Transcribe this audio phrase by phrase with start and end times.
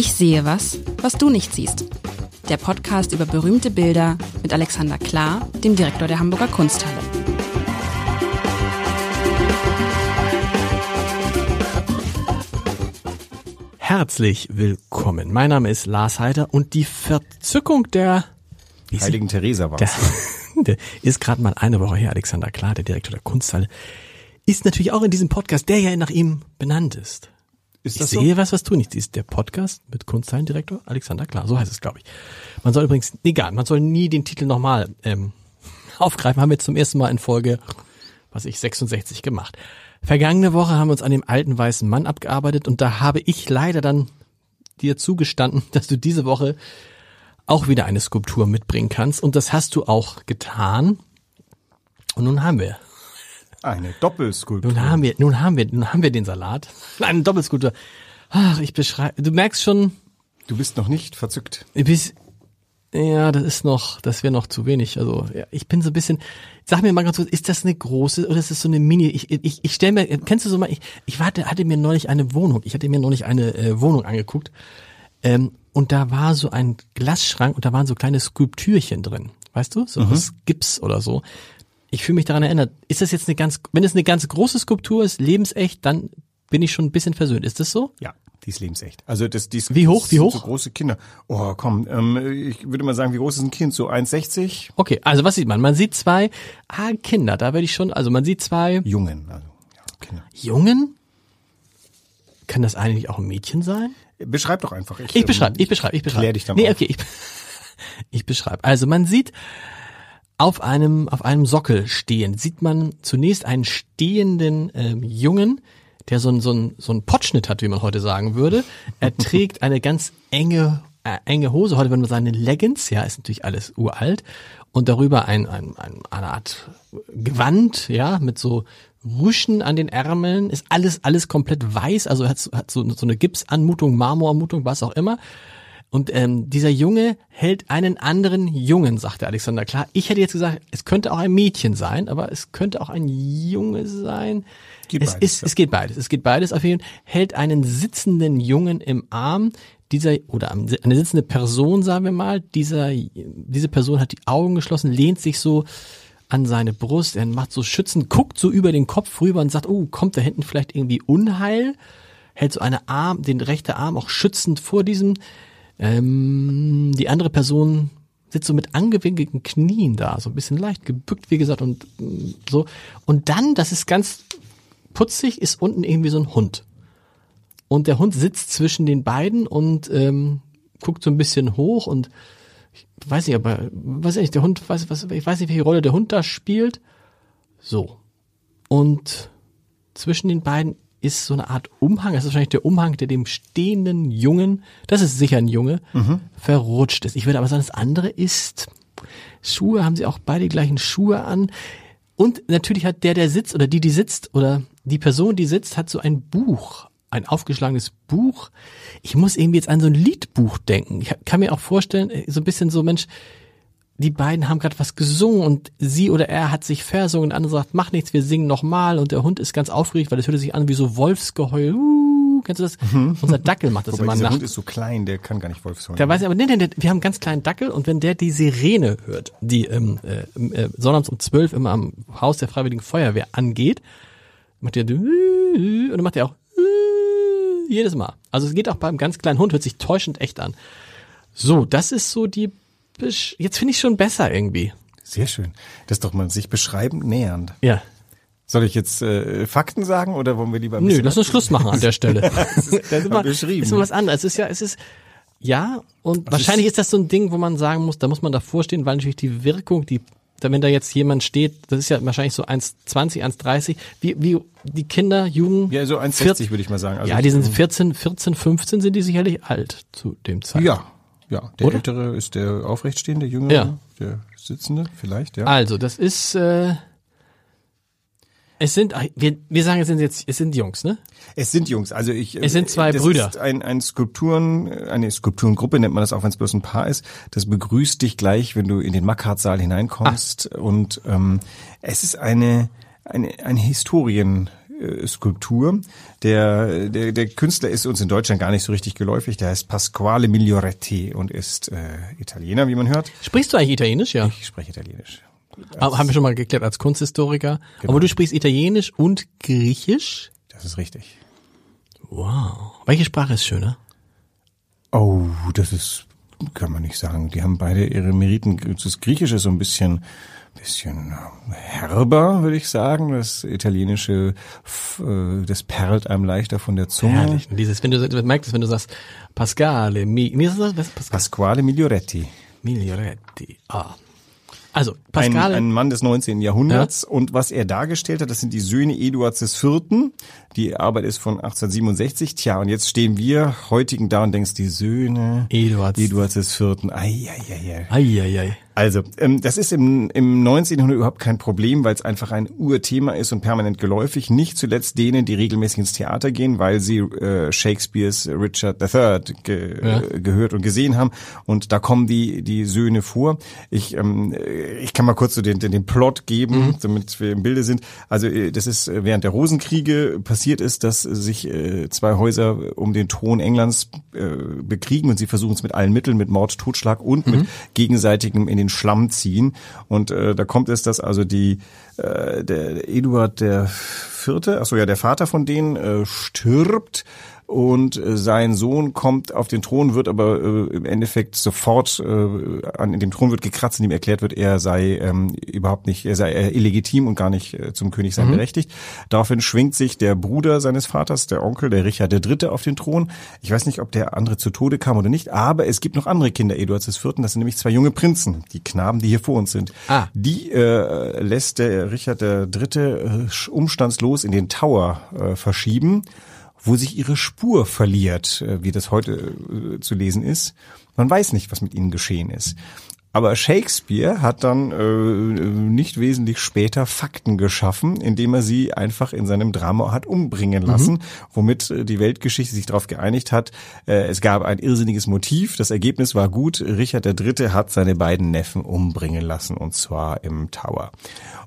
[0.00, 1.84] Ich sehe was, was du nicht siehst.
[2.48, 6.96] Der Podcast über berühmte Bilder mit Alexander Klar, dem Direktor der Hamburger Kunsthalle.
[13.76, 15.34] Herzlich willkommen.
[15.34, 18.24] Mein Name ist Lars Heider und die Verzückung der
[18.98, 19.90] Heiligen Theresa war der,
[20.62, 22.08] der ist gerade mal eine Woche her.
[22.08, 23.68] Alexander Klar, der Direktor der Kunsthalle,
[24.46, 27.28] ist natürlich auch in diesem Podcast, der ja nach ihm benannt ist.
[27.82, 28.20] Ist Ich das so?
[28.20, 29.16] sehe was, was du nicht siehst.
[29.16, 31.46] Der Podcast mit Kunsthallendirektor Alexander Klar.
[31.46, 32.04] So heißt es, glaube ich.
[32.62, 35.32] Man soll übrigens, egal, man soll nie den Titel nochmal ähm,
[35.98, 36.42] aufgreifen.
[36.42, 37.58] Haben wir zum ersten Mal in Folge,
[38.30, 39.56] was ich, 66 gemacht.
[40.02, 43.48] Vergangene Woche haben wir uns an dem alten weißen Mann abgearbeitet und da habe ich
[43.48, 44.10] leider dann
[44.80, 46.56] dir zugestanden, dass du diese Woche
[47.46, 49.22] auch wieder eine Skulptur mitbringen kannst.
[49.22, 50.98] Und das hast du auch getan.
[52.14, 52.76] Und nun haben wir
[53.62, 54.72] Eine Doppelskulptur.
[54.72, 56.68] nun haben wir, nun haben wir, nun haben wir den Salat.
[57.00, 57.72] Eine Doppelskulptur.
[58.30, 59.92] Ach, ich beschreibe, du merkst schon,
[60.46, 61.64] Du bist noch nicht verzückt.
[61.74, 62.14] ich bis,
[62.92, 64.98] ja, das ist noch, das wäre noch zu wenig.
[64.98, 66.18] Also, ja, ich bin so ein bisschen,
[66.64, 69.08] sag mir mal ganz kurz, ist das eine große oder ist das so eine Mini?
[69.08, 72.08] Ich, ich, ich stell mir, kennst du so mal, ich, ich warte, hatte mir neulich
[72.08, 74.50] eine Wohnung, ich hatte mir neulich eine äh, Wohnung angeguckt,
[75.22, 79.30] ähm, und da war so ein Glasschrank und da waren so kleine Skulptürchen drin.
[79.52, 79.86] Weißt du?
[79.86, 81.22] So aus Gips oder so.
[81.90, 82.70] Ich fühle mich daran erinnert.
[82.88, 86.10] Ist das jetzt eine ganz, wenn es eine ganz große Skulptur ist, lebensecht, dann
[86.50, 87.44] bin ich schon ein bisschen versöhnt.
[87.44, 87.94] Ist das so?
[88.00, 89.02] Ja, die ist lebensecht.
[89.06, 90.32] Also das, die ist, Wie hoch, wie hoch?
[90.32, 90.98] So große Kinder.
[91.26, 92.16] Oh, komm, ähm,
[92.48, 93.74] ich würde mal sagen, wie groß ist ein Kind?
[93.74, 94.70] So 1,60?
[94.76, 95.60] Okay, also was sieht man?
[95.60, 96.30] Man sieht zwei,
[96.68, 100.24] ah, Kinder, da werde ich schon, also man sieht zwei Jungen, also ja, Kinder.
[100.34, 100.96] Jungen.
[102.46, 103.94] Kann das eigentlich auch ein Mädchen sein?
[104.18, 104.98] Beschreib doch einfach.
[105.14, 106.22] Ich beschreibe, ich beschreibe, ich beschreibe.
[106.22, 106.74] Klär dich dann Nee, auf.
[106.74, 106.96] okay, ich,
[108.10, 108.64] ich beschreibe.
[108.64, 109.32] Also man sieht
[110.40, 115.60] auf einem, auf einem Sockel stehen, sieht man zunächst einen stehenden ähm, Jungen,
[116.08, 118.64] der so ein, so ein, so ein Potschnitt hat, wie man heute sagen würde.
[119.00, 121.76] Er trägt eine ganz enge, äh, enge Hose.
[121.76, 122.88] Heute würde man sagen, eine Leggings.
[122.88, 124.24] Ja, ist natürlich alles uralt.
[124.72, 126.70] Und darüber ein, ein, ein, eine Art
[127.12, 128.64] Gewand, ja, mit so
[129.04, 130.48] Rüschen an den Ärmeln.
[130.48, 132.06] Ist alles, alles komplett weiß.
[132.06, 135.18] Also hat, so- hat so, so eine Gipsanmutung, Marmoranmutung, was auch immer.
[135.90, 139.88] Und ähm, dieser Junge hält einen anderen Jungen, sagte Alexander Klar.
[139.92, 143.08] Ich hätte jetzt gesagt, es könnte auch ein Mädchen sein, aber es könnte auch ein
[143.08, 144.44] Junge sein.
[144.86, 145.46] Geht es, beides, ist, ja.
[145.46, 145.96] es geht beides.
[145.96, 146.88] Es geht beides auf jeden Fall.
[147.02, 149.50] Hält einen sitzenden Jungen im Arm.
[149.90, 152.40] Dieser oder eine sitzende Person, sagen wir mal.
[152.40, 155.64] Dieser, diese Person hat die Augen geschlossen, lehnt sich so
[156.28, 157.16] an seine Brust.
[157.16, 160.20] Er macht so Schützen, guckt so über den Kopf rüber und sagt, oh, kommt da
[160.20, 161.74] hinten vielleicht irgendwie Unheil?
[162.34, 165.14] Hält so eine Arm, den rechte Arm auch schützend vor diesem.
[165.80, 167.90] Ähm, die andere Person
[168.28, 172.34] sitzt so mit angewinkelten Knien da, so ein bisschen leicht gebückt, wie gesagt, und mm,
[172.48, 172.66] so.
[173.06, 174.22] Und dann, das ist ganz
[174.92, 176.64] putzig, ist unten irgendwie so ein Hund.
[177.66, 180.42] Und der Hund sitzt zwischen den beiden und ähm,
[180.82, 182.10] guckt so ein bisschen hoch und
[182.72, 185.62] ich weiß nicht, aber weiß ich nicht, der Hund, weiß, was, ich weiß nicht, welche
[185.62, 186.80] Rolle der Hund da spielt.
[187.58, 187.96] So.
[188.68, 189.30] Und
[189.94, 193.26] zwischen den beiden ist so eine Art Umhang, das ist wahrscheinlich der Umhang, der dem
[193.26, 195.80] stehenden Jungen, das ist sicher ein Junge,
[196.36, 197.16] verrutscht ist.
[197.16, 198.68] Ich würde aber sagen, das andere ist,
[199.42, 201.50] Schuhe, haben sie auch beide die gleichen Schuhe an.
[202.16, 205.76] Und natürlich hat der, der sitzt, oder die, die sitzt, oder die Person, die sitzt,
[205.76, 208.50] hat so ein Buch, ein aufgeschlagenes Buch.
[209.02, 211.00] Ich muss irgendwie jetzt an so ein Liedbuch denken.
[211.00, 213.06] Ich kann mir auch vorstellen, äh, so ein bisschen so, Mensch,
[214.00, 217.36] die beiden haben gerade was gesungen und sie oder er hat sich versungen und der
[217.36, 220.26] andere sagt, mach nichts, wir singen nochmal und der Hund ist ganz aufgeregt, weil das
[220.26, 221.74] hört sich an wie so Wolfsgeheul.
[221.74, 222.78] Uh, kennst du das?
[223.20, 224.36] Unser Dackel macht das Wobei immer dieser nachts.
[224.36, 225.98] Hund ist so klein, der kann gar nicht Wolfshound.
[225.98, 228.14] Der weiß aber, nee, nee, nee, wir haben einen ganz kleinen Dackel und wenn der
[228.14, 232.80] die Sirene hört, die ähm, äh, äh, sonnabends um zwölf immer am Haus der Freiwilligen
[232.80, 233.82] Feuerwehr angeht,
[234.62, 236.34] macht der und dann macht er auch
[237.68, 238.14] jedes Mal.
[238.30, 240.54] Also es geht auch beim ganz kleinen Hund, hört sich täuschend echt an.
[241.34, 242.50] So, das ist so die,
[243.00, 244.72] jetzt finde ich schon besser irgendwie.
[245.02, 245.52] Sehr schön.
[245.86, 247.52] Das ist doch mal sich beschreiben nähernd.
[247.62, 247.82] Ja.
[248.46, 251.50] Soll ich jetzt äh, Fakten sagen oder wollen wir lieber ein Nö, lass uns Schluss
[251.50, 252.20] machen an der Stelle.
[252.54, 253.62] das ist immer, beschrieben.
[253.62, 254.24] ist immer was anderes.
[254.24, 254.78] Es ist ja, es ist,
[255.40, 258.30] ja, und wahrscheinlich ist, das so ein Ding, wo man sagen muss, da muss man
[258.30, 260.00] davor stehen, weil natürlich die Wirkung, die,
[260.42, 264.84] wenn da jetzt jemand steht, das ist ja wahrscheinlich so 1,20, 1,30, wie, wie die
[264.84, 265.72] Kinder, Jugend.
[265.72, 266.98] Ja, so 1,60 würde ich mal sagen.
[266.98, 270.66] Also ja, die sind 14, 14, 15 sind die sicherlich alt zu dem Zeitpunkt.
[270.66, 270.92] Ja,
[271.30, 271.52] ja.
[271.58, 271.76] Der Oder?
[271.76, 273.78] ältere ist der aufrechtstehende, jüngere, Ja.
[273.98, 275.46] der sitzende, vielleicht, ja.
[275.46, 276.74] Also, das ist, äh,
[278.62, 280.98] es sind, wir, wir sagen, es sind jetzt, es sind Jungs, ne?
[281.34, 282.34] Es sind Jungs, also ich.
[282.36, 283.28] Es sind zwei das Brüder.
[283.28, 286.86] Ist ein, ein Skulpturen, eine Skulpturengruppe nennt man das auch, wenn es bloß ein Paar
[286.86, 287.02] ist.
[287.30, 290.54] Das begrüßt dich gleich, wenn du in den Mackhartsaal hineinkommst.
[290.56, 291.40] Und ähm,
[291.80, 292.68] es ist eine,
[293.04, 294.50] eine, eine Historien,
[294.80, 295.80] äh, Skulptur.
[296.22, 299.36] Der, der, der Künstler ist uns in Deutschland gar nicht so richtig geläufig.
[299.36, 303.12] Der heißt Pasquale Miglioretti und ist äh, Italiener, wie man hört.
[303.22, 304.14] Sprichst du eigentlich Italienisch?
[304.14, 304.26] Ja.
[304.26, 305.22] Ich spreche Italienisch.
[305.78, 307.60] Aber haben wir schon mal geklärt als Kunsthistoriker.
[307.80, 307.92] Genau.
[307.92, 310.30] Aber du sprichst Italienisch und Griechisch?
[310.48, 311.18] Das ist richtig.
[312.08, 312.72] Wow.
[312.86, 313.76] Welche Sprache ist schöner?
[314.92, 316.06] Oh, das ist,
[316.54, 317.30] kann man nicht sagen.
[317.30, 318.56] Die haben beide ihre Meriten.
[318.82, 320.04] Das Griechische ist so ein bisschen,
[320.58, 323.12] bisschen äh, herber, würde ich sagen.
[323.12, 324.34] Das Italienische,
[324.98, 327.20] äh, das perlt einem leichter von der Zunge.
[327.20, 327.48] Herrlich.
[327.50, 328.90] Dieses, wenn du, du merkst es, wenn du sagst,
[329.34, 330.76] Pascale, mi, wie ist das?
[330.76, 330.88] Was?
[331.08, 332.26] Pasquale Miglioretti.
[332.62, 333.58] Miglioretti.
[333.68, 333.94] Ah.
[334.72, 334.98] Also, Ein,
[335.32, 335.56] Pascale.
[335.56, 336.40] ein Mann des 19.
[336.40, 337.02] Jahrhunderts.
[337.02, 340.12] Und was er dargestellt hat, das sind die Söhne Eduards IV.
[340.56, 342.34] Die Arbeit ist von 1867.
[342.34, 346.00] Tja, und jetzt stehen wir heutigen da und denkst, die Söhne Eduards.
[346.00, 346.90] Eduards IV.
[346.90, 347.86] Ei, ei, ei, ei.
[347.90, 348.56] Eieiei.
[348.74, 350.78] Also, ähm, das ist im, im 19.
[350.78, 354.30] Jahrhundert überhaupt kein Problem, weil es einfach ein Urthema ist und permanent geläufig.
[354.30, 359.84] Nicht zuletzt denen, die regelmäßig ins Theater gehen, weil sie äh, Shakespeares Richard III ge
[359.84, 360.00] Ja.
[360.00, 361.10] äh, gehört und gesehen haben.
[361.44, 363.38] Und da kommen die, die Söhne vor.
[363.70, 367.32] Ich, ähm, äh, ich kann mal kurz so den, den, den Plot geben, damit wir
[367.32, 367.82] im Bilde sind.
[368.08, 372.78] Also, äh, das ist äh, während der Rosenkriege passiert ist, dass sich äh, zwei Häuser
[372.78, 374.28] um den Thron Englands äh,
[374.62, 378.56] bekriegen und sie versuchen es mit allen Mitteln, mit Mord, Totschlag und mit gegenseitigem in
[378.56, 379.54] den Schlamm ziehen.
[379.88, 381.58] Und äh, da kommt es, dass also die
[381.96, 387.04] äh, der Eduard der Vierte, achso ja, der Vater von denen äh, stirbt
[387.50, 392.66] und äh, sein Sohn kommt auf den Thron, wird aber äh, im Endeffekt sofort äh,
[392.78, 396.14] an dem Thron wird gekratzt, in dem erklärt wird, er sei ähm, überhaupt nicht, er
[396.14, 398.70] sei äh, illegitim und gar nicht äh, zum König sein berechtigt.
[399.08, 402.48] Daraufhin schwingt sich der Bruder seines Vaters, der Onkel, der Richard III.
[402.48, 403.10] auf den Thron.
[403.42, 406.06] Ich weiß nicht, ob der andere zu Tode kam oder nicht, aber es gibt noch
[406.06, 407.14] andere Kinder Eduards IV.
[407.16, 409.72] Das sind nämlich zwei junge Prinzen, die Knaben, die hier vor uns sind.
[409.88, 410.06] Ah.
[410.14, 412.48] Die äh, lässt der Richard III.
[412.80, 416.04] Äh, umstandslos in den Tower äh, verschieben
[416.62, 420.54] wo sich ihre Spur verliert, äh, wie das heute äh, zu lesen ist.
[420.96, 422.56] Man weiß nicht, was mit ihnen geschehen ist.
[423.12, 429.26] Aber Shakespeare hat dann äh, nicht wesentlich später Fakten geschaffen, indem er sie einfach in
[429.26, 431.00] seinem Drama hat umbringen lassen,
[431.32, 433.50] womit äh, die Weltgeschichte sich darauf geeinigt hat,
[433.86, 437.50] äh, es gab ein irrsinniges Motiv, das Ergebnis war gut, Richard III.
[437.50, 440.92] hat seine beiden Neffen umbringen lassen, und zwar im Tower.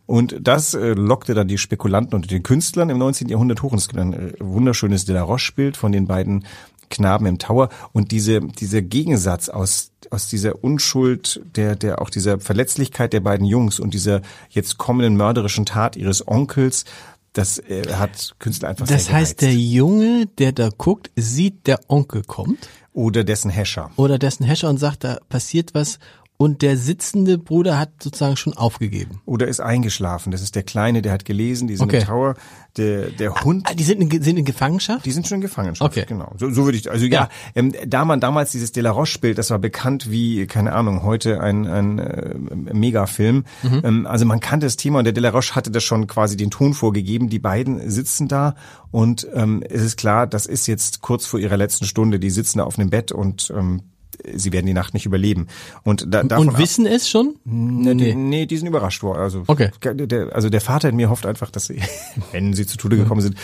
[0.05, 3.29] Und das äh, lockte dann die Spekulanten und den Künstlern im 19.
[3.29, 3.71] Jahrhundert hoch.
[3.71, 6.45] Und es gibt ein äh, wunderschönes De La Roche-Bild von den beiden
[6.89, 7.69] Knaben im Tower.
[7.93, 13.45] Und diese, dieser Gegensatz aus, aus dieser Unschuld, der, der auch dieser Verletzlichkeit der beiden
[13.45, 16.85] Jungs und dieser jetzt kommenden mörderischen Tat ihres Onkels,
[17.33, 19.53] das äh, hat Künstler einfach Das heißt, der.
[19.53, 23.91] Junge, der da guckt, sieht, der Onkel kommt Oder dessen Häscher.
[23.95, 25.97] oder dessen Häscher und sagt, da passiert was
[26.43, 29.21] und der sitzende Bruder hat sozusagen schon aufgegeben.
[29.25, 30.29] Oder ist eingeschlafen.
[30.31, 31.99] Das ist der Kleine, der hat gelesen, die sind Okay.
[32.01, 32.35] im Tower.
[32.75, 35.05] Der, der Hund Ah, die sind in, sind in Gefangenschaft?
[35.05, 36.05] Die sind schon in Gefangenschaft, Okay.
[36.05, 36.33] genau.
[36.37, 37.29] So, so würde ich, also ja, Ja.
[37.55, 41.39] Ähm, da man damals dieses De La Roche-Bild, das war bekannt wie, keine Ahnung, heute
[41.39, 42.35] ein, ein äh,
[42.73, 43.45] Megafilm.
[43.61, 43.81] Mhm.
[43.83, 46.35] Ähm, also man kannte das Thema und der De La Roche hatte das schon quasi
[46.35, 47.29] den Ton vorgegeben.
[47.29, 48.55] Die beiden sitzen da
[48.91, 52.19] und ähm, es ist klar, das ist jetzt kurz vor ihrer letzten Stunde.
[52.19, 53.83] Die sitzen da auf einem Bett und ähm,
[54.33, 55.47] sie werden die Nacht nicht überleben.
[55.83, 57.35] Und, da, davon und wissen es schon?
[57.45, 59.21] Ne, die, nee, die sind überrascht worden.
[59.21, 59.71] Also, Okay.
[59.81, 61.79] Der, also der Vater in mir hofft einfach, dass sie,
[62.31, 63.37] wenn sie zu Tode gekommen sind,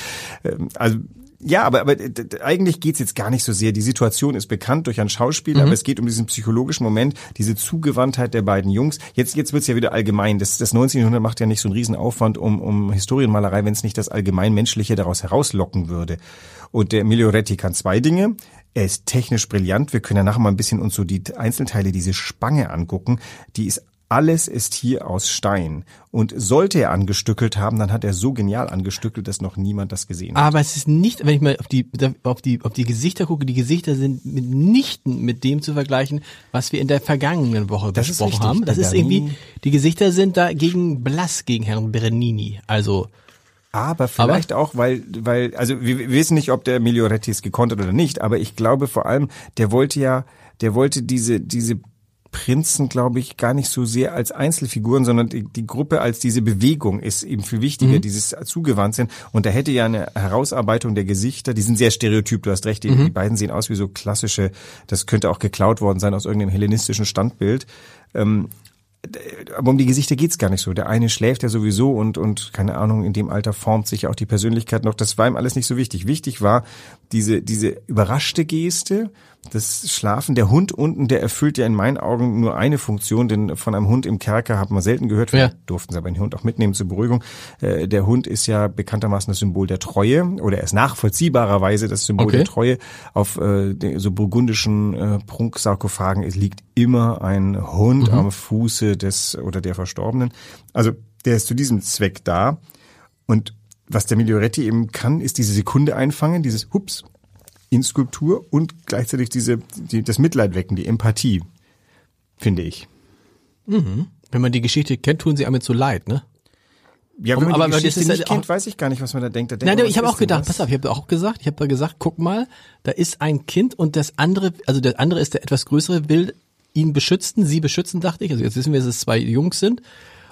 [0.44, 0.98] ähm, also
[1.42, 3.72] ja, aber, aber d- eigentlich geht's jetzt gar nicht so sehr.
[3.72, 7.56] Die Situation ist bekannt durch einen Schauspieler, aber es geht um diesen psychologischen Moment, diese
[7.56, 9.00] Zugewandtheit der beiden Jungs.
[9.14, 10.38] Jetzt, jetzt wird's ja wieder allgemein.
[10.40, 11.00] Das, das 19.
[11.00, 14.96] Jahrhundert macht ja nicht so einen Riesenaufwand um, um Historienmalerei, wenn es nicht das Allgemeinmenschliche
[14.96, 16.18] daraus herauslocken würde.
[16.72, 18.36] Und der Miglioretti kann zwei Dinge.
[18.76, 19.94] Er ist technisch brillant.
[19.94, 23.20] Wir können ja nachher mal ein bisschen uns so die Einzelteile, diese Spange angucken.
[23.56, 25.86] Die ist alles ist hier aus Stein.
[26.12, 30.08] Und sollte er angestückelt haben, dann hat er so genial angestückelt, dass noch niemand das
[30.08, 30.44] gesehen hat.
[30.44, 31.88] Aber es ist nicht, wenn ich mal auf die,
[32.24, 36.72] auf die, auf die Gesichter gucke, die Gesichter sind mitnichten mit dem zu vergleichen, was
[36.72, 38.48] wir in der vergangenen Woche Das besprochen richtig.
[38.48, 38.66] haben.
[38.66, 42.60] Das ist irgendwie, die Gesichter sind da gegen blass gegen Herrn Bernini.
[42.66, 43.08] Also,
[43.72, 47.72] Aber vielleicht auch, weil, weil, also wir, wir wissen nicht, ob der Miglioretti es gekonnt
[47.72, 50.26] hat oder nicht, aber ich glaube vor allem, der wollte ja,
[50.62, 51.80] der wollte diese, diese
[52.32, 56.42] Prinzen, glaube ich, gar nicht so sehr als Einzelfiguren, sondern die, die Gruppe als diese
[56.42, 59.08] Bewegung ist eben viel wichtiger, dieses Zugewandtsein.
[59.32, 62.84] Und da hätte ja eine Herausarbeitung der Gesichter, die sind sehr stereotyp, du hast recht,
[62.84, 64.52] die, die beiden sehen aus wie so klassische,
[64.88, 67.66] das könnte auch geklaut worden sein aus irgendeinem hellenistischen Standbild.
[68.14, 68.50] Ähm,
[69.58, 70.74] aber um die Gesichter geht's gar nicht so.
[70.74, 74.16] Der eine schläft ja sowieso und, und keine Ahnung, in dem Alter formt sich auch
[74.16, 74.94] die Persönlichkeit noch.
[74.94, 76.06] Das war ihm alles nicht so wichtig.
[76.06, 76.66] Wichtig war,
[77.14, 79.10] diese, diese überraschte Geste,
[79.52, 83.56] das Schlafen, der Hund unten, der erfüllt ja in meinen Augen nur eine Funktion, denn
[83.56, 85.52] von einem Hund im Kerker hat man selten gehört, Ja.
[85.66, 87.24] durften sie aber den Hund auch mitnehmen zur Beruhigung.
[87.62, 92.06] Äh, Der Hund ist ja bekanntermaßen das Symbol der Treue oder er ist nachvollziehbarerweise das
[92.06, 92.38] Symbol Okay.
[92.38, 92.78] der Treue.
[93.14, 99.38] Auf äh, den, so burgundischen äh, Prunksarkophagen es liegt immer ein Hund am Fuße des
[99.38, 100.32] oder der Verstorbenen.
[100.74, 100.92] Also
[101.26, 102.60] der ist zu diesem Zweck da.
[103.26, 103.56] Und
[103.88, 107.04] was der Miglioretti eben kann, ist diese Sekunde einfangen, dieses Hups
[107.70, 111.42] in Skulptur und gleichzeitig diese die, das Mitleid wecken, die Empathie,
[112.38, 112.88] finde ich.
[113.66, 116.24] Wenn man die Geschichte kennt, tun sie einem so leid, ne?
[117.22, 118.90] Ja, Aber- wenn man aber die das Geschichte ist nicht halt kennt, weiß ich gar
[118.90, 119.52] nicht, was man da denkt.
[119.52, 120.48] Da denkt Nein, man, ich habe auch gedacht, das?
[120.48, 122.48] pass auf, ich habe auch gesagt, ich habe da gesagt, guck mal,
[122.84, 126.34] da ist ein Kind und das andere, also der andere ist der etwas größere, will
[126.74, 128.32] ihn beschützen, sie beschützen, dachte ich.
[128.32, 129.82] Also jetzt wissen wir, dass es zwei Jungs sind.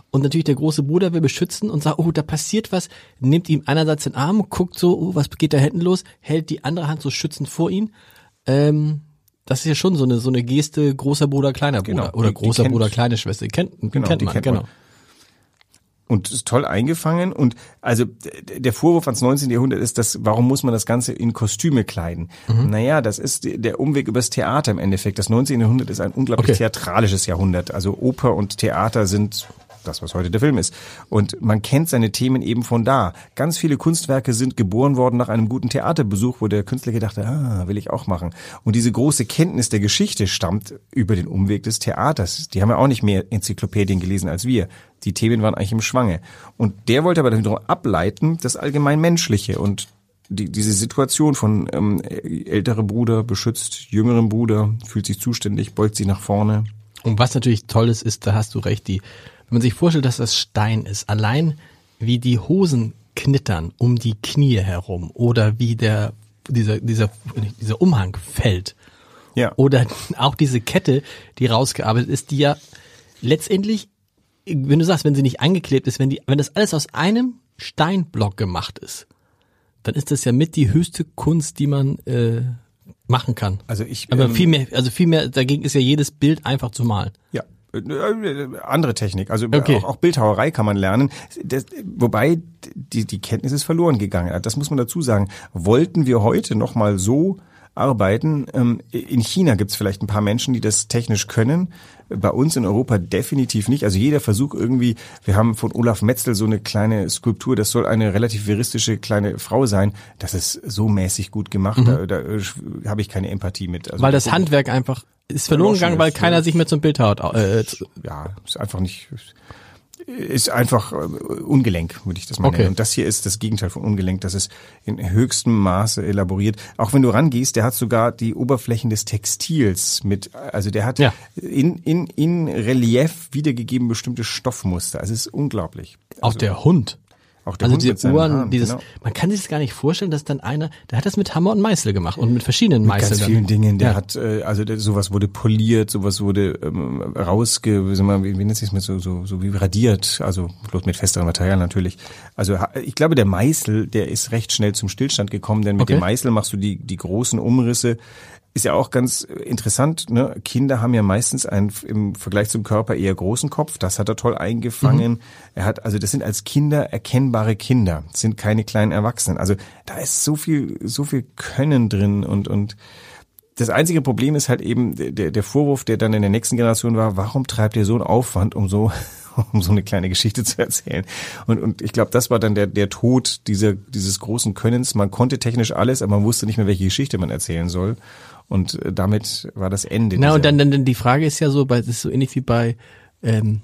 [0.09, 2.87] Und natürlich der große Bruder will beschützen und sagt, oh, da passiert was,
[3.19, 6.63] nimmt ihm einerseits den Arm, guckt so, oh, was geht da hinten los, hält die
[6.63, 7.91] andere Hand so schützend vor ihn.
[8.45, 9.01] Ähm,
[9.45, 12.29] das ist ja schon so eine so eine Geste großer Bruder, kleiner Bruder Genau, oder
[12.29, 13.45] die- die großer kennt- Bruder, kleine Schwester.
[13.45, 14.61] Die kennt, die Genau, kennt die man, kennt genau.
[14.61, 14.69] man.
[16.09, 17.33] und ist toll eingefangen.
[17.33, 18.05] Und also
[18.57, 19.49] der Vorwurf ans 19.
[19.51, 22.29] Jahrhundert ist, dass warum muss man das Ganze in Kostüme kleiden?
[22.47, 22.69] Mhm.
[22.69, 25.19] Naja, das ist die- der Umweg übers Theater im Endeffekt.
[25.19, 25.59] Das 19.
[25.59, 26.57] Jahrhundert ist ein unglaublich Okay.
[26.59, 27.71] theatralisches Jahrhundert.
[27.73, 29.47] Also Oper und Theater sind
[29.87, 30.73] das, was heute der Film ist.
[31.09, 33.13] Und man kennt seine Themen eben von da.
[33.35, 37.25] Ganz viele Kunstwerke sind geboren worden nach einem guten Theaterbesuch, wo der Künstler gedacht hat,
[37.25, 38.33] ah, will ich auch machen.
[38.63, 42.49] Und diese große Kenntnis der Geschichte stammt über den Umweg des Theaters.
[42.49, 44.67] Die haben ja auch nicht mehr Enzyklopädien gelesen als wir.
[45.03, 46.21] Die Themen waren eigentlich im Schwange.
[46.57, 49.87] Und der wollte aber wiederum ableiten, das allgemein Menschliche und
[50.29, 56.07] die, diese Situation von ähm, älterer Bruder beschützt jüngeren Bruder, fühlt sich zuständig, beugt sich
[56.07, 56.65] nach vorne.
[57.07, 59.01] Und was natürlich toll ist, ist, da hast du recht, die,
[59.47, 61.57] wenn man sich vorstellt, dass das Stein ist, allein
[61.99, 66.13] wie die Hosen knittern um die Knie herum oder wie der,
[66.49, 67.09] dieser, dieser,
[67.61, 68.75] dieser Umhang fällt
[69.35, 69.53] Ja.
[69.55, 69.87] oder
[70.17, 71.01] auch diese Kette,
[71.39, 72.57] die rausgearbeitet ist, die ja
[73.21, 73.87] letztendlich,
[74.45, 77.35] wenn du sagst, wenn sie nicht angeklebt ist, wenn die, wenn das alles aus einem
[77.55, 79.07] Steinblock gemacht ist,
[79.83, 82.41] dann ist das ja mit die höchste Kunst, die man äh,
[83.07, 83.59] machen kann.
[83.67, 86.71] Also ich, Aber ähm, viel mehr, also viel mehr dagegen ist ja jedes Bild einfach
[86.71, 87.11] zu malen.
[87.31, 87.43] Ja.
[87.73, 89.77] Äh, Andere Technik, also Okay.
[89.77, 91.11] auch, auch Bildhauerei kann man lernen.
[91.43, 92.39] Das, wobei
[92.75, 94.41] die, die Kenntnis ist verloren gegangen.
[94.41, 95.29] Das muss man dazu sagen.
[95.53, 97.37] Wollten wir heute noch mal so
[97.77, 98.45] arbeiten?
[98.53, 101.73] Ähm, in China gibt es vielleicht ein paar Menschen, die das technisch können.
[102.09, 103.83] Bei uns in Europa definitiv nicht.
[103.83, 107.85] Also jeder Versuch irgendwie, wir haben von Olaf Metzel so eine kleine Skulptur, das soll
[107.85, 109.93] eine relativ veristische kleine Frau sein.
[110.19, 112.41] Das ist so mäßig gut gemacht, da, da äh,
[112.85, 113.91] habe ich keine Empathie mit.
[113.91, 117.63] Also weil das Handwerk einfach ist verloren gegangen, weil keiner sich mehr zum Bildhauer äh,
[118.03, 119.09] ja, ist einfach nicht,
[120.05, 122.57] ist einfach äh, ungelenk, würde ich das mal Okay.
[122.59, 122.69] nennen.
[122.69, 124.21] Und das hier ist das Gegenteil von ungelenk.
[124.21, 124.51] Das ist
[124.85, 126.55] in höchstem Maße elaboriert.
[126.77, 130.99] Auch wenn du rangehst, der hat sogar die Oberflächen des Textils mit, also der hat
[130.99, 131.13] Ja.
[131.35, 134.99] in, in, in Relief wiedergegeben bestimmte Stoffmuster.
[135.01, 135.97] Also es ist unglaublich.
[136.21, 136.97] auch Also, der Hund.
[137.47, 138.81] Auch Also Hund diese mit Ohren, Haaren, dieses, genau.
[139.03, 141.51] man kann sich das gar nicht vorstellen, dass dann einer, der hat das mit Hammer
[141.51, 143.09] und Meißel gemacht und mit verschiedenen Mit Meißeln.
[143.09, 143.29] ganz dann.
[143.29, 143.77] vielen Dingen.
[143.79, 143.95] Der ja.
[143.95, 148.69] hat, äh, also der, sowas wurde poliert, sowas wurde ähm, rausge, wie, wie, nennt sich
[148.69, 151.97] das so, so, so wie radiert, also bloß mit festerem Material natürlich.
[152.35, 155.95] Also ich glaube, der Meißel, der ist recht schnell zum Stillstand gekommen, denn mit Okay.
[155.95, 157.97] dem Meißel machst du die, die großen Umrisse.
[158.57, 160.35] Ist ja auch ganz interessant, ne?
[160.43, 163.77] Kinder haben ja meistens einen im Vergleich zum Körper eher großen Kopf.
[163.77, 165.21] Das hat er toll eingefangen.
[165.53, 169.37] Er hat, also das sind als Kinder erkennbare Kinder, sind keine kleinen Erwachsenen.
[169.37, 169.53] Also
[169.85, 172.77] da ist so viel, so viel Können drin und, und
[173.57, 176.97] das einzige Problem ist halt eben der, der Vorwurf, der dann in der nächsten Generation
[176.97, 178.91] war, warum treibt ihr so einen Aufwand, um so,
[179.53, 181.05] um so eine kleine Geschichte zu erzählen?
[181.45, 184.95] Und, und ich glaube, das war dann der, der Tod dieser, dieses großen Könnens.
[184.95, 187.97] Man konnte technisch alles, aber man wusste nicht mehr, welche Geschichte man erzählen soll.
[188.49, 190.17] Und äh, damit war das Ende.
[190.19, 192.33] Na, und dann, dann, dann die Frage ist ja so, bei, das ist so ähnlich
[192.35, 192.77] wie bei,
[193.21, 193.61] ähm,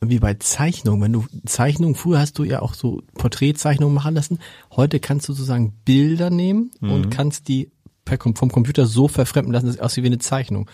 [0.00, 1.00] wie bei Zeichnungen.
[1.02, 4.38] Wenn du Zeichnungen, früher hast du ja auch so Porträtzeichnungen machen lassen.
[4.74, 6.90] Heute kannst du sozusagen Bilder nehmen Mhm.
[6.92, 7.70] und kannst die
[8.04, 10.70] per, vom Computer so verfremden lassen, dass es aussieht wie eine Zeichnung.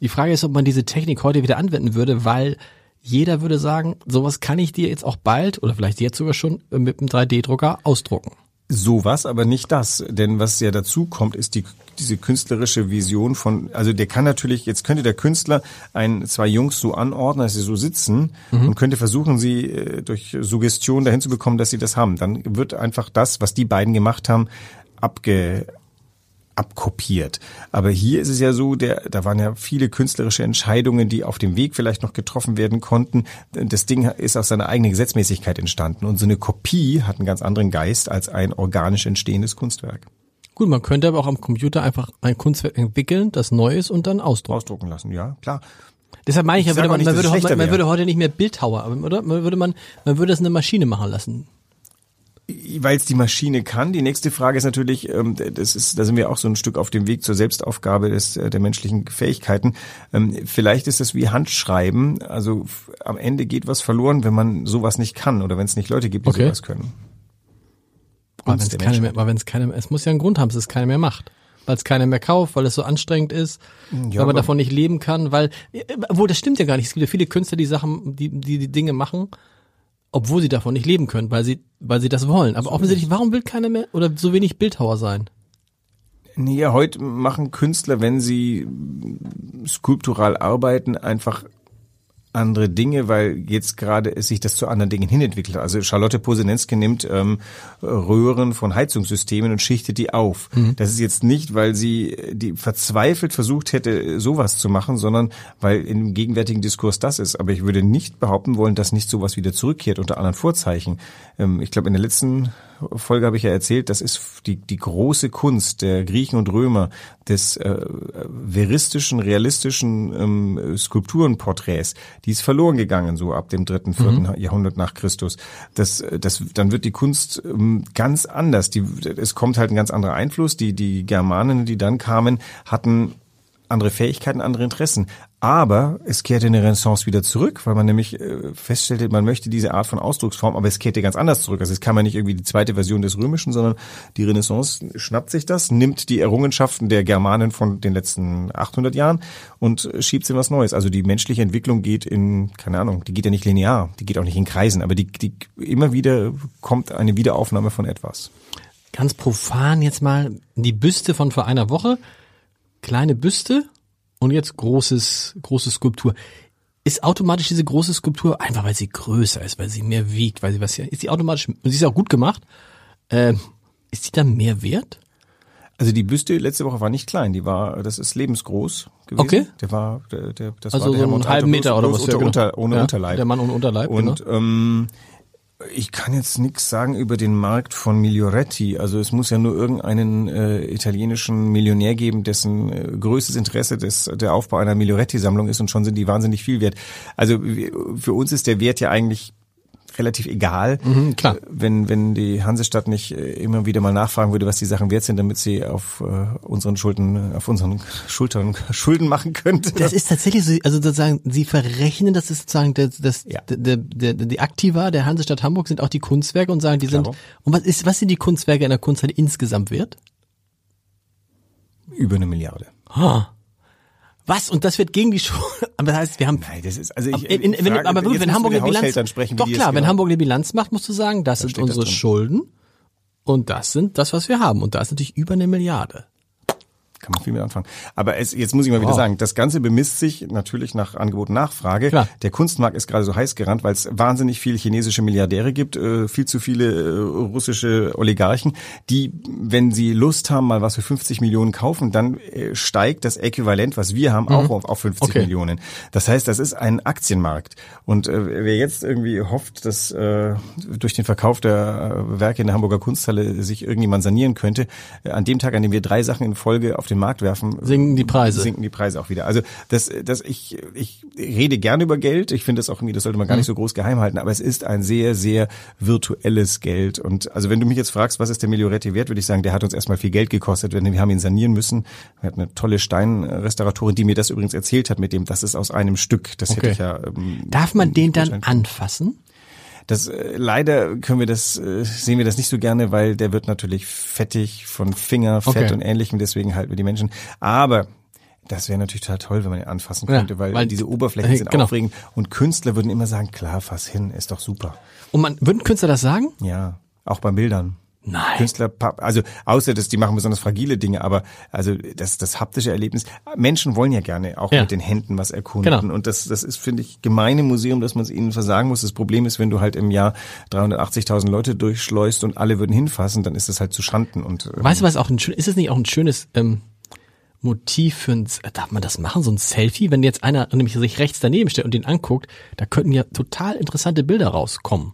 [0.00, 2.56] Die Frage ist, ob man diese Technik heute wieder anwenden würde, weil
[3.00, 6.62] jeder würde sagen, sowas kann ich dir jetzt auch bald oder vielleicht jetzt sogar schon
[6.70, 8.32] mit einem 3D-Drucker ausdrucken.
[8.68, 10.04] Sowas, aber nicht das.
[10.08, 11.64] Denn was ja dazu kommt, ist die,
[11.98, 16.78] diese künstlerische Vision von, also der kann natürlich, jetzt könnte der Künstler ein, zwei Jungs
[16.78, 21.28] so anordnen, dass sie so sitzen und könnte versuchen, sie äh, durch Suggestion dahin zu
[21.28, 22.16] bekommen, dass sie das haben.
[22.16, 24.48] Dann wird einfach das, was die beiden gemacht haben,
[25.00, 25.66] abge,
[26.54, 27.40] abkopiert.
[27.70, 31.38] Aber hier ist es ja so, der, da waren ja viele künstlerische Entscheidungen, die auf
[31.38, 33.24] dem Weg vielleicht noch getroffen werden konnten.
[33.52, 36.04] Das Ding ist aus seiner eigenen Gesetzmäßigkeit entstanden.
[36.04, 40.06] Und so eine Kopie hat einen ganz anderen Geist als ein organisch entstehendes Kunstwerk.
[40.62, 44.06] Gut, man könnte aber auch am Computer einfach ein Kunstwerk entwickeln, das neu ist und
[44.06, 44.56] dann ausdrucken.
[44.58, 45.60] Ausdrucken lassen, ja, klar.
[46.24, 47.70] Deshalb meine ich, ja, Ich sag würde man, nicht, man, würde, man, man wäre.
[47.72, 49.22] würde heute nicht mehr Bildhauer, oder?
[49.22, 51.48] Man würde man, man würde es eine Maschine machen lassen.
[52.78, 53.92] Weil es die Maschine kann.
[53.92, 56.78] Die nächste Frage ist natürlich, ähm, das ist, da sind wir auch so ein Stück
[56.78, 59.74] auf dem Weg zur Selbstaufgabe des, äh, der menschlichen Fähigkeiten.
[60.12, 62.22] Ähm, vielleicht ist es wie Handschreiben.
[62.22, 62.66] Also
[63.04, 66.08] am Ende geht was verloren, wenn man sowas nicht kann oder wenn es nicht Leute
[66.08, 66.44] gibt, die Okay.
[66.44, 66.92] sowas können.
[68.44, 69.16] Kunst wenn es keine mehr, Menschheit.
[69.18, 71.30] aber wenn es keine es muss ja einen Grund haben, dass es keiner mehr macht.
[71.64, 73.60] Weil es keiner mehr kauft, weil es so anstrengend ist,
[73.92, 75.50] Ja, weil man davon nicht leben kann, weil,
[76.08, 76.86] obwohl das stimmt ja gar nicht.
[76.86, 79.28] Es gibt ja viele Künstler, die Sachen, die, die, die Dinge machen,
[80.10, 82.56] obwohl sie davon nicht leben können, weil sie, weil sie das wollen.
[82.56, 85.30] Aber offensichtlich, warum will keiner mehr oder so wenig Bildhauer sein?
[86.34, 88.66] Nee, heute machen Künstler, wenn sie
[89.66, 91.44] skulptural arbeiten, einfach
[92.32, 95.56] andere Dinge, weil jetzt gerade sich das zu anderen Dingen hinentwickelt.
[95.56, 97.38] Also Charlotte Posenenske nimmt ähm,
[97.82, 100.48] Röhren von Heizungssystemen und schichtet die auf.
[100.76, 105.82] Das ist jetzt nicht, weil sie die verzweifelt versucht hätte, sowas zu machen, sondern weil
[105.82, 107.36] im gegenwärtigen Diskurs das ist.
[107.36, 110.98] Aber ich würde nicht behaupten wollen, dass nicht sowas wieder zurückkehrt unter anderen Vorzeichen.
[111.38, 112.50] Ähm, ich glaube, in der letzten
[112.96, 116.90] Folge habe ich ja erzählt, das ist die, die große Kunst der Griechen und Römer,
[117.28, 117.86] des äh,
[118.50, 124.94] veristischen, realistischen ähm, Skulpturenporträts, die ist verloren gegangen, so ab dem dritten, vierten Jahrhundert nach
[124.94, 125.36] Christus.
[125.74, 128.70] Das, das, dann wird die Kunst ähm, ganz anders.
[128.70, 128.84] Die,
[129.16, 130.56] es kommt halt ein ganz anderer Einfluss.
[130.56, 133.14] Die, die Germanen, die dann kamen, hatten
[133.72, 135.06] andere Fähigkeiten, andere Interessen.
[135.40, 139.74] Aber es kehrte eine Renaissance wieder zurück, weil man nämlich äh, feststellte, man möchte diese
[139.74, 141.60] Art von Ausdrucksform, aber es kehrte ganz anders zurück.
[141.60, 143.74] Also es kam ja nicht irgendwie die zweite Version des Römischen, sondern
[144.16, 149.20] die Renaissance schnappt sich das, nimmt die Errungenschaften der Germanen von den letzten 800 Jahren
[149.58, 150.74] und schiebt sie in was Neues.
[150.74, 154.18] Also die menschliche Entwicklung geht in, keine Ahnung, die geht ja nicht linear, die geht
[154.18, 158.30] auch nicht in Kreisen, aber die, die immer wieder kommt eine Wiederaufnahme von etwas.
[158.92, 161.98] Ganz profan jetzt mal die Büste von vor einer Woche.
[162.82, 163.64] Kleine Büste
[164.18, 166.14] und jetzt großes, große Skulptur.
[166.84, 170.52] Ist automatisch diese große Skulptur, einfach weil sie größer ist, weil sie mehr wiegt, weil
[170.52, 172.42] sie was, ist sie automatisch, und sie ist auch gut gemacht,
[173.08, 173.34] äh,
[173.92, 174.98] ist sie dann mehr wert?
[175.78, 179.20] Also die Büste letzte Woche war nicht klein, die war, das ist lebensgroß gewesen.
[179.20, 179.46] Okay.
[179.60, 181.88] Der war, der, der, das Also war so der einen Hermann halben Meter bloß- oder
[181.88, 182.02] bloß was?
[182.02, 182.26] Unter, ja, genau.
[182.26, 183.16] unter, ohne ja, Unterleib.
[183.16, 184.30] Der Mann ohne Unterleib, Und genau.
[184.36, 184.86] ähm,
[185.74, 188.78] ich kann jetzt nichts sagen über den Markt von Miglioretti.
[188.78, 194.10] Also es muss ja nur irgendeinen äh, italienischen Millionär geben, dessen äh, größtes Interesse des,
[194.14, 196.74] der Aufbau einer Miglioretti-Sammlung ist und schon sind die wahnsinnig viel wert.
[197.16, 197.38] Also
[197.96, 199.34] für uns ist der Wert ja eigentlich
[199.98, 200.78] relativ egal.
[200.84, 201.36] Mhm, klar.
[201.48, 205.04] Wenn, wenn die Hansestadt nicht äh, immer wieder mal nachfragen würde, was die Sachen wert
[205.04, 209.72] sind, damit sie auf äh, unseren Schulden, auf unseren Schultern Schulden machen könnte.
[209.72, 213.40] Das ist tatsächlich so, also sozusagen, Sie verrechnen, das ist sozusagen das, das, Ja.
[213.48, 216.86] der, der, der, die Aktiva der Hansestadt Hamburg sind auch die Kunstwerke und sagen, die
[216.86, 217.16] sind, Klaro.
[217.44, 219.96] und was ist, was sind die Kunstwerke in der Kunsthalle insgesamt wert?
[221.96, 222.66] über eine Milliarde.
[222.88, 223.26] Ah.
[224.26, 224.50] Was?
[224.50, 225.42] Und das wird gegen die Schule.
[225.76, 226.38] Aber das heißt, wir haben.
[226.40, 227.28] Nein, das ist also ich.
[227.28, 229.10] in, in, wenn, frage- aber wenn Hamburg eine Bilanz.
[229.10, 231.62] Sprechen, doch klar, wenn genau- Hamburg eine Bilanz macht, musst du sagen, das sind steht
[231.64, 231.94] das unsere drin.
[231.94, 232.42] Schulden
[233.24, 234.62] und das sind das, was wir haben.
[234.62, 236.04] Und da ist natürlich über eine Milliarde.
[237.02, 237.66] Kann man viel mit anfangen.
[237.96, 238.96] Aber es, jetzt muss ich mal wieder Wow.
[238.96, 241.88] sagen, das Ganze bemisst sich natürlich nach Angebot und Nachfrage.
[241.90, 242.08] Klar.
[242.22, 246.06] Der Kunstmarkt ist gerade so heiß gerannt, weil es wahnsinnig viel chinesische Milliardäre gibt, äh,
[246.08, 248.52] viel zu viele äh, russische Oligarchen,
[248.88, 253.16] die, wenn sie Lust haben, mal was für 50 Millionen kaufen, dann äh, steigt das
[253.16, 255.10] Äquivalent, was wir haben, auch auf, auf 50 Mhm.
[255.10, 255.20] Okay.
[255.22, 255.60] Millionen.
[255.90, 257.56] Das heißt, das ist ein Aktienmarkt.
[257.84, 260.34] Und äh, wer jetzt irgendwie hofft, dass äh,
[260.68, 264.68] durch den Verkauf der Werke in der Hamburger Kunsthalle sich irgendjemand sanieren könnte,
[265.02, 267.96] an dem Tag, an dem wir drei Sachen in Folge auf den Markt werfen, Sinken
[267.96, 268.40] die Preise.
[268.40, 269.26] sinken die Preise auch wieder.
[269.26, 272.32] Also das, das ich, ich rede gerne über Geld.
[272.32, 273.40] Ich finde das auch irgendwie, das sollte man gar Mhm.
[273.40, 274.18] nicht so groß geheim halten.
[274.18, 275.48] Aber es ist ein sehr, sehr
[275.80, 276.98] virtuelles Geld.
[276.98, 279.42] Und also wenn du mich jetzt fragst, was ist der Miglioretti wert, würde ich sagen,
[279.42, 280.72] der hat uns erstmal viel Geld gekostet.
[280.72, 281.84] Wir haben ihn sanieren müssen.
[282.20, 285.54] Wir hatten eine tolle Steinrestauratorin, die mir das übrigens erzählt hat mit dem, das ist
[285.56, 286.36] aus einem Stück.
[286.38, 286.70] Das hätte Okay.
[286.72, 286.98] ich ja.
[287.06, 289.18] Ähm, Darf man den dann anfassen?
[289.86, 293.32] Das äh, leider können wir das äh, sehen wir das nicht so gerne, weil der
[293.32, 295.72] wird natürlich fettig von Fingerfett Okay.
[295.72, 297.10] und ähnlichem, deswegen halten wir die Menschen.
[297.40, 297.86] Aber
[298.48, 301.32] das wäre natürlich total toll, wenn man ihn anfassen Ja, könnte, weil, weil- diese Oberflächen
[301.32, 301.64] äh, sind genau.
[301.64, 304.74] aufregend und Künstler würden immer sagen, klar, fass hin, ist doch super.
[305.12, 306.32] Und man, würden Künstler das sagen?
[306.40, 307.76] Ja, auch bei Bildern.
[308.04, 308.36] Nein.
[308.38, 313.04] Künstler, also außer dass die machen besonders fragile Dinge, aber also das das haptische Erlebnis.
[313.36, 314.62] Menschen wollen ja gerne auch Ja.
[314.62, 315.94] mit den Händen was erkunden Genau.
[315.94, 318.80] und das das ist finde ich gemeine Museum, dass man es ihnen versagen muss.
[318.80, 320.14] Das Problem ist, wenn du halt im Jahr
[320.52, 324.64] 380.000 Leute durchschleust und alle würden hinfassen, dann ist das halt zu Schanden und ähm,
[324.64, 326.60] Weißt du, was auch ein schön, ist es nicht auch ein schönes ähm,
[327.40, 329.90] Motiv für ein, darf man das machen, so ein Selfie?
[329.90, 333.56] Wenn jetzt einer nämlich sich rechts daneben stellt und den anguckt, da könnten ja total
[333.56, 334.92] interessante Bilder rauskommen.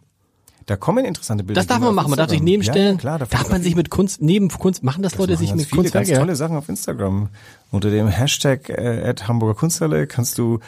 [0.69, 1.61] Da kommen interessante Bilder.
[1.61, 2.11] Das darf man machen.
[2.11, 2.97] Man darf sich nebenstellen.
[2.97, 5.65] Ja, klar, darf man sich mit Kunst, neben Kunst, machen das, Leute machen sich mit
[5.65, 5.95] viele Kunst?
[5.95, 6.19] ganz ja?
[6.19, 7.31] tolle Sachen auf Instagram.
[7.71, 10.61] Unter dem Hashtag äh, at Hamburger Kunsthalle kannst du,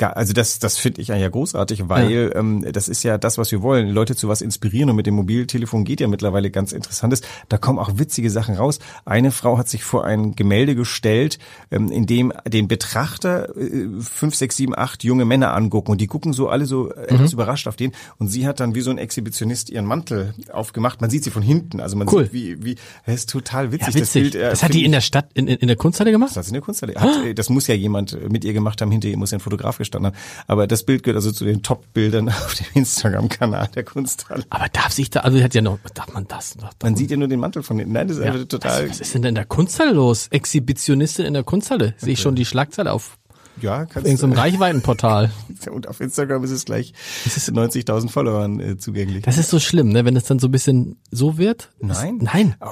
[0.00, 3.52] also das, das finde ich eigentlich ja großartig, weil ähm, das ist ja das, was
[3.52, 7.22] wir wollen, Leute zu was inspirieren und mit dem Mobiltelefon geht ja mittlerweile ganz interessantes.
[7.48, 8.80] Da kommen auch witzige Sachen raus.
[9.04, 11.38] Eine Frau hat sich vor ein Gemälde gestellt,
[11.70, 16.08] ähm, in dem den Betrachter äh, fünf, sechs, sieben, acht junge Männer angucken und die
[16.08, 18.90] gucken so alle so äh, etwas überrascht auf den und sie hat dann wie so
[18.90, 21.00] ein Exhibitionist ihren Mantel aufgemacht.
[21.00, 22.24] Man sieht sie von hinten, also man Cool.
[22.24, 22.74] sieht wie, wie,
[23.06, 23.94] das ist total witzig.
[23.94, 24.22] Ja, witzig.
[24.24, 26.34] Das, Bild, äh, das hat die in der Stadt, in, in, in der Kunsthalle gemacht?
[26.48, 26.94] Sie in der Kunsthalle.
[26.94, 29.38] Hat, äh, Das muss ja jemand äh, mit ihr gemacht haben, hinter ihr muss ja
[29.38, 30.18] ein Fotograf gestanden haben.
[30.46, 34.44] Aber das Bild gehört also zu den Top-Bildern auf dem Instagram-Kanal der Kunsthalle.
[34.50, 36.70] Aber darf sich da, also hat ja noch, darf man das noch?
[36.82, 37.92] Man sieht ja nur den Mantel von hinten.
[37.92, 38.84] Nein, das ist einfach total.
[38.84, 40.28] Was, was ist denn da in der Kunsthalle los?
[40.28, 41.94] Exhibitionistin in der Kunsthalle.
[41.96, 43.18] Sehe ich schon die Schlagzeile auf
[43.60, 45.30] ja, kannst irgendeinem Reichweitenportal.
[45.70, 46.92] Und auf Instagram ist es gleich
[47.26, 49.24] 90.000 Followern äh, zugänglich.
[49.24, 51.70] Das ist so schlimm, ne, wenn es dann so ein bisschen so wird.
[51.80, 52.18] Nein.
[52.20, 52.54] Das, nein.
[52.60, 52.68] Oh,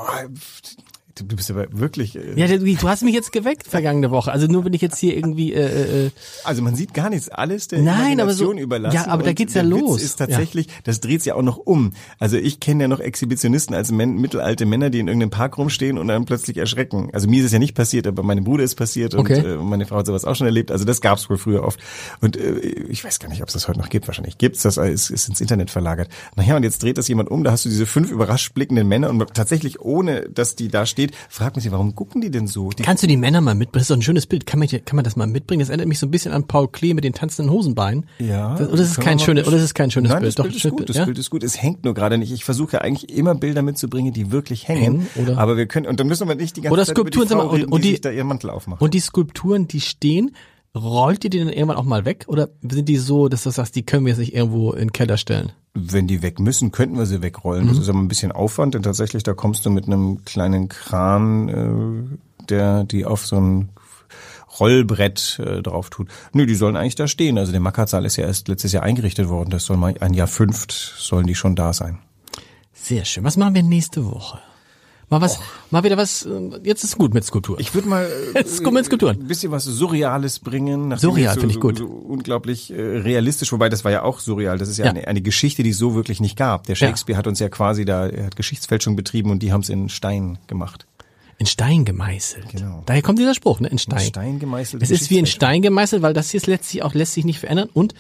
[1.17, 2.17] du bist aber wirklich.
[2.17, 4.31] Äh, Ja, du du hast mich jetzt geweckt vergangene Woche.
[4.33, 6.11] Also nur wenn ich jetzt hier irgendwie äh, äh,
[6.45, 8.95] Also man sieht gar nichts, alles der Nein, aber so- überlassen.
[8.95, 10.03] ja, aber da Und geht's ja der Witz los.
[10.03, 11.93] ist tatsächlich, das dreht sich ja auch noch um.
[12.19, 15.99] Also ich kenne ja noch Exhibitionisten als men mittelalte Männer, die in irgendeinem Park rumstehen
[15.99, 17.11] und dann plötzlich erschrecken.
[17.13, 19.39] Also mir ist es ja nicht passiert, aber meinem Bruder ist passiert und Okay.
[19.41, 20.71] äh, meine Frau hat sowas auch schon erlebt.
[20.71, 21.81] Also das gab's wohl früher oft.
[22.21, 24.07] Und äh, ich weiß gar nicht, ob es das heute noch gibt.
[24.07, 26.09] Wahrscheinlich gibt's das, es ist ins Internet verlagert.
[26.37, 29.11] Naja, und jetzt dreht das jemand um, da hast du diese fünf überrascht blickenden Männer
[29.11, 32.71] und tatsächlich ohne, dass die da steht, fragt man sich, warum gucken die denn so?
[32.71, 33.73] Die Kannst du die Männer mal mitbringen?
[33.75, 34.47] Das ist doch ein schönes Bild.
[34.47, 35.61] Kann man, kann man das mal mitbringen?
[35.61, 38.07] Das erinnert mich so ein bisschen an Paul Klee mit den tanzenden Hosenbeinen.
[38.19, 38.55] Ja.
[38.57, 40.29] Das, oder ist es kein schönes, oder ist es kein schönes Nein, Bild?
[40.31, 41.05] Das Doch, Bild ist schönes gut, das ja?
[41.05, 41.43] Bild ist gut.
[41.43, 42.33] Es hängt nur gerade nicht.
[42.33, 44.83] Ich versuche ja eigentlich immer Bilder mitzubringen, die wirklich hängen.
[44.83, 45.39] Hängen, oder?
[45.39, 47.39] Aber wir können, und dann müssen wir nicht die ganze Oder Zeit über die Skulpturen,
[47.41, 48.81] Frau mal, und- reden, und die, die- sich da ihren Mantel aufmacht.
[48.81, 50.35] Und die Skulpturen, die stehen,
[50.75, 52.25] rollt ihr die dann irgendwann auch mal weg?
[52.29, 54.93] Oder sind die so, dass du sagst, die können wir jetzt nicht irgendwo in den
[54.93, 55.53] Keller stellen?
[55.79, 57.65] Wenn die weg müssen, könnten wir sie wegrollen.
[57.65, 57.69] Mhm.
[57.69, 61.49] Das ist aber ein bisschen Aufwand, denn tatsächlich, da kommst du mit einem kleinen Kran,
[61.49, 63.69] äh, der die auf so ein
[64.59, 66.09] Rollbrett äh, drauf tut.
[66.33, 67.37] Nö, die sollen eigentlich da stehen.
[67.37, 69.51] Also der Mackerzahl ist ja erst letztes Jahr eingerichtet worden.
[69.51, 71.99] Das soll mal ein Jahr fünft, sollen die schon da sein.
[72.73, 73.25] Sehr schön.
[73.25, 74.39] Was machen wir nächste Woche?
[75.09, 75.39] Mal was,
[75.71, 77.61] mal wieder was, äh, jetzt ist gut mit Skulptur.
[77.61, 79.21] Ich würde mal äh, Jetzt kommen wir ins Skulpturen.
[79.21, 80.97] ein bisschen was Surreales bringen.
[80.99, 81.79] Surreal so, finde ich gut.
[81.79, 84.59] So unglaublich äh, realistisch, wobei das war ja auch surreal.
[84.59, 84.91] Das ist ja, Ja.
[84.91, 86.67] Eine, eine Geschichte, die es so wirklich nicht gab.
[86.67, 89.69] Der Shakespeare hat uns ja quasi da, er hat Geschichtsfälschung betrieben und die haben es
[89.69, 90.87] in Stein gemacht.
[91.39, 92.49] In Stein gemeißelt.
[92.51, 92.83] Genau.
[92.87, 93.69] Daher kommt dieser Spruch, ne?
[93.69, 93.99] In Stein.
[94.01, 94.83] In Stein gemeißelt.
[94.83, 97.39] Es ist wie in Stein gemeißelt, weil das hier ist letztlich auch lässt sich nicht
[97.39, 97.95] verändern und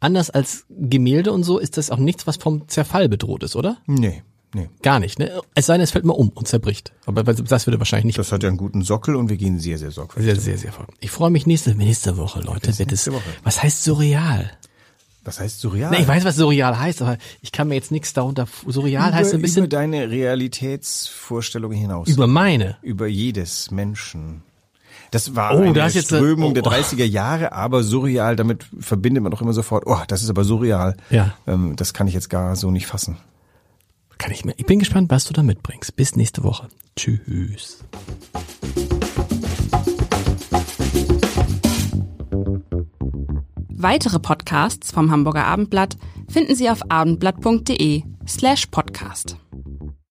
[0.00, 3.78] anders als Gemälde und so ist das auch nichts, was vom Zerfall bedroht ist, oder?
[3.86, 4.22] Nee,
[4.54, 4.68] nee.
[4.82, 5.40] Gar nicht, ne?
[5.54, 6.92] Es sei denn, es fällt mal um und zerbricht.
[7.06, 8.18] Aber das würde wahrscheinlich nicht.
[8.18, 10.34] Das hat ja einen guten Sockel und wir gehen sehr, sehr sorgfältig.
[10.34, 10.86] Sehr, sehr, sehr voll.
[11.00, 12.70] Ich freue mich nächste, nächste Woche, Leute.
[12.70, 13.22] Es, nächste Woche.
[13.44, 14.50] was heißt surreal?
[15.24, 15.90] Was heißt surreal?
[15.92, 18.46] Na, ich weiß, was surreal heißt, aber ich kann mir jetzt nichts darunter.
[18.66, 22.08] Surreal über, heißt ein bisschen über deine Realitätsvorstellung hinaus.
[22.08, 22.76] über meine.
[22.82, 24.42] über jedes Menschen.
[25.10, 26.70] Das war Oh, eine da ist jetzt eine- Strömung der oh.
[26.70, 30.96] 30er Jahre, aber surreal, damit verbindet man doch immer sofort, oh, das ist aber surreal.
[31.10, 31.34] Ja.
[31.46, 33.16] Ähm, das kann ich jetzt gar so nicht fassen.
[34.18, 34.54] Kann ich mir.
[34.56, 35.94] Ich bin gespannt, was du da mitbringst.
[35.96, 36.68] Bis nächste Woche.
[36.96, 37.84] Tschüss.
[43.80, 45.96] Weitere Podcasts vom Hamburger Abendblatt
[46.28, 49.36] finden Sie auf abendblatt.de slash podcast.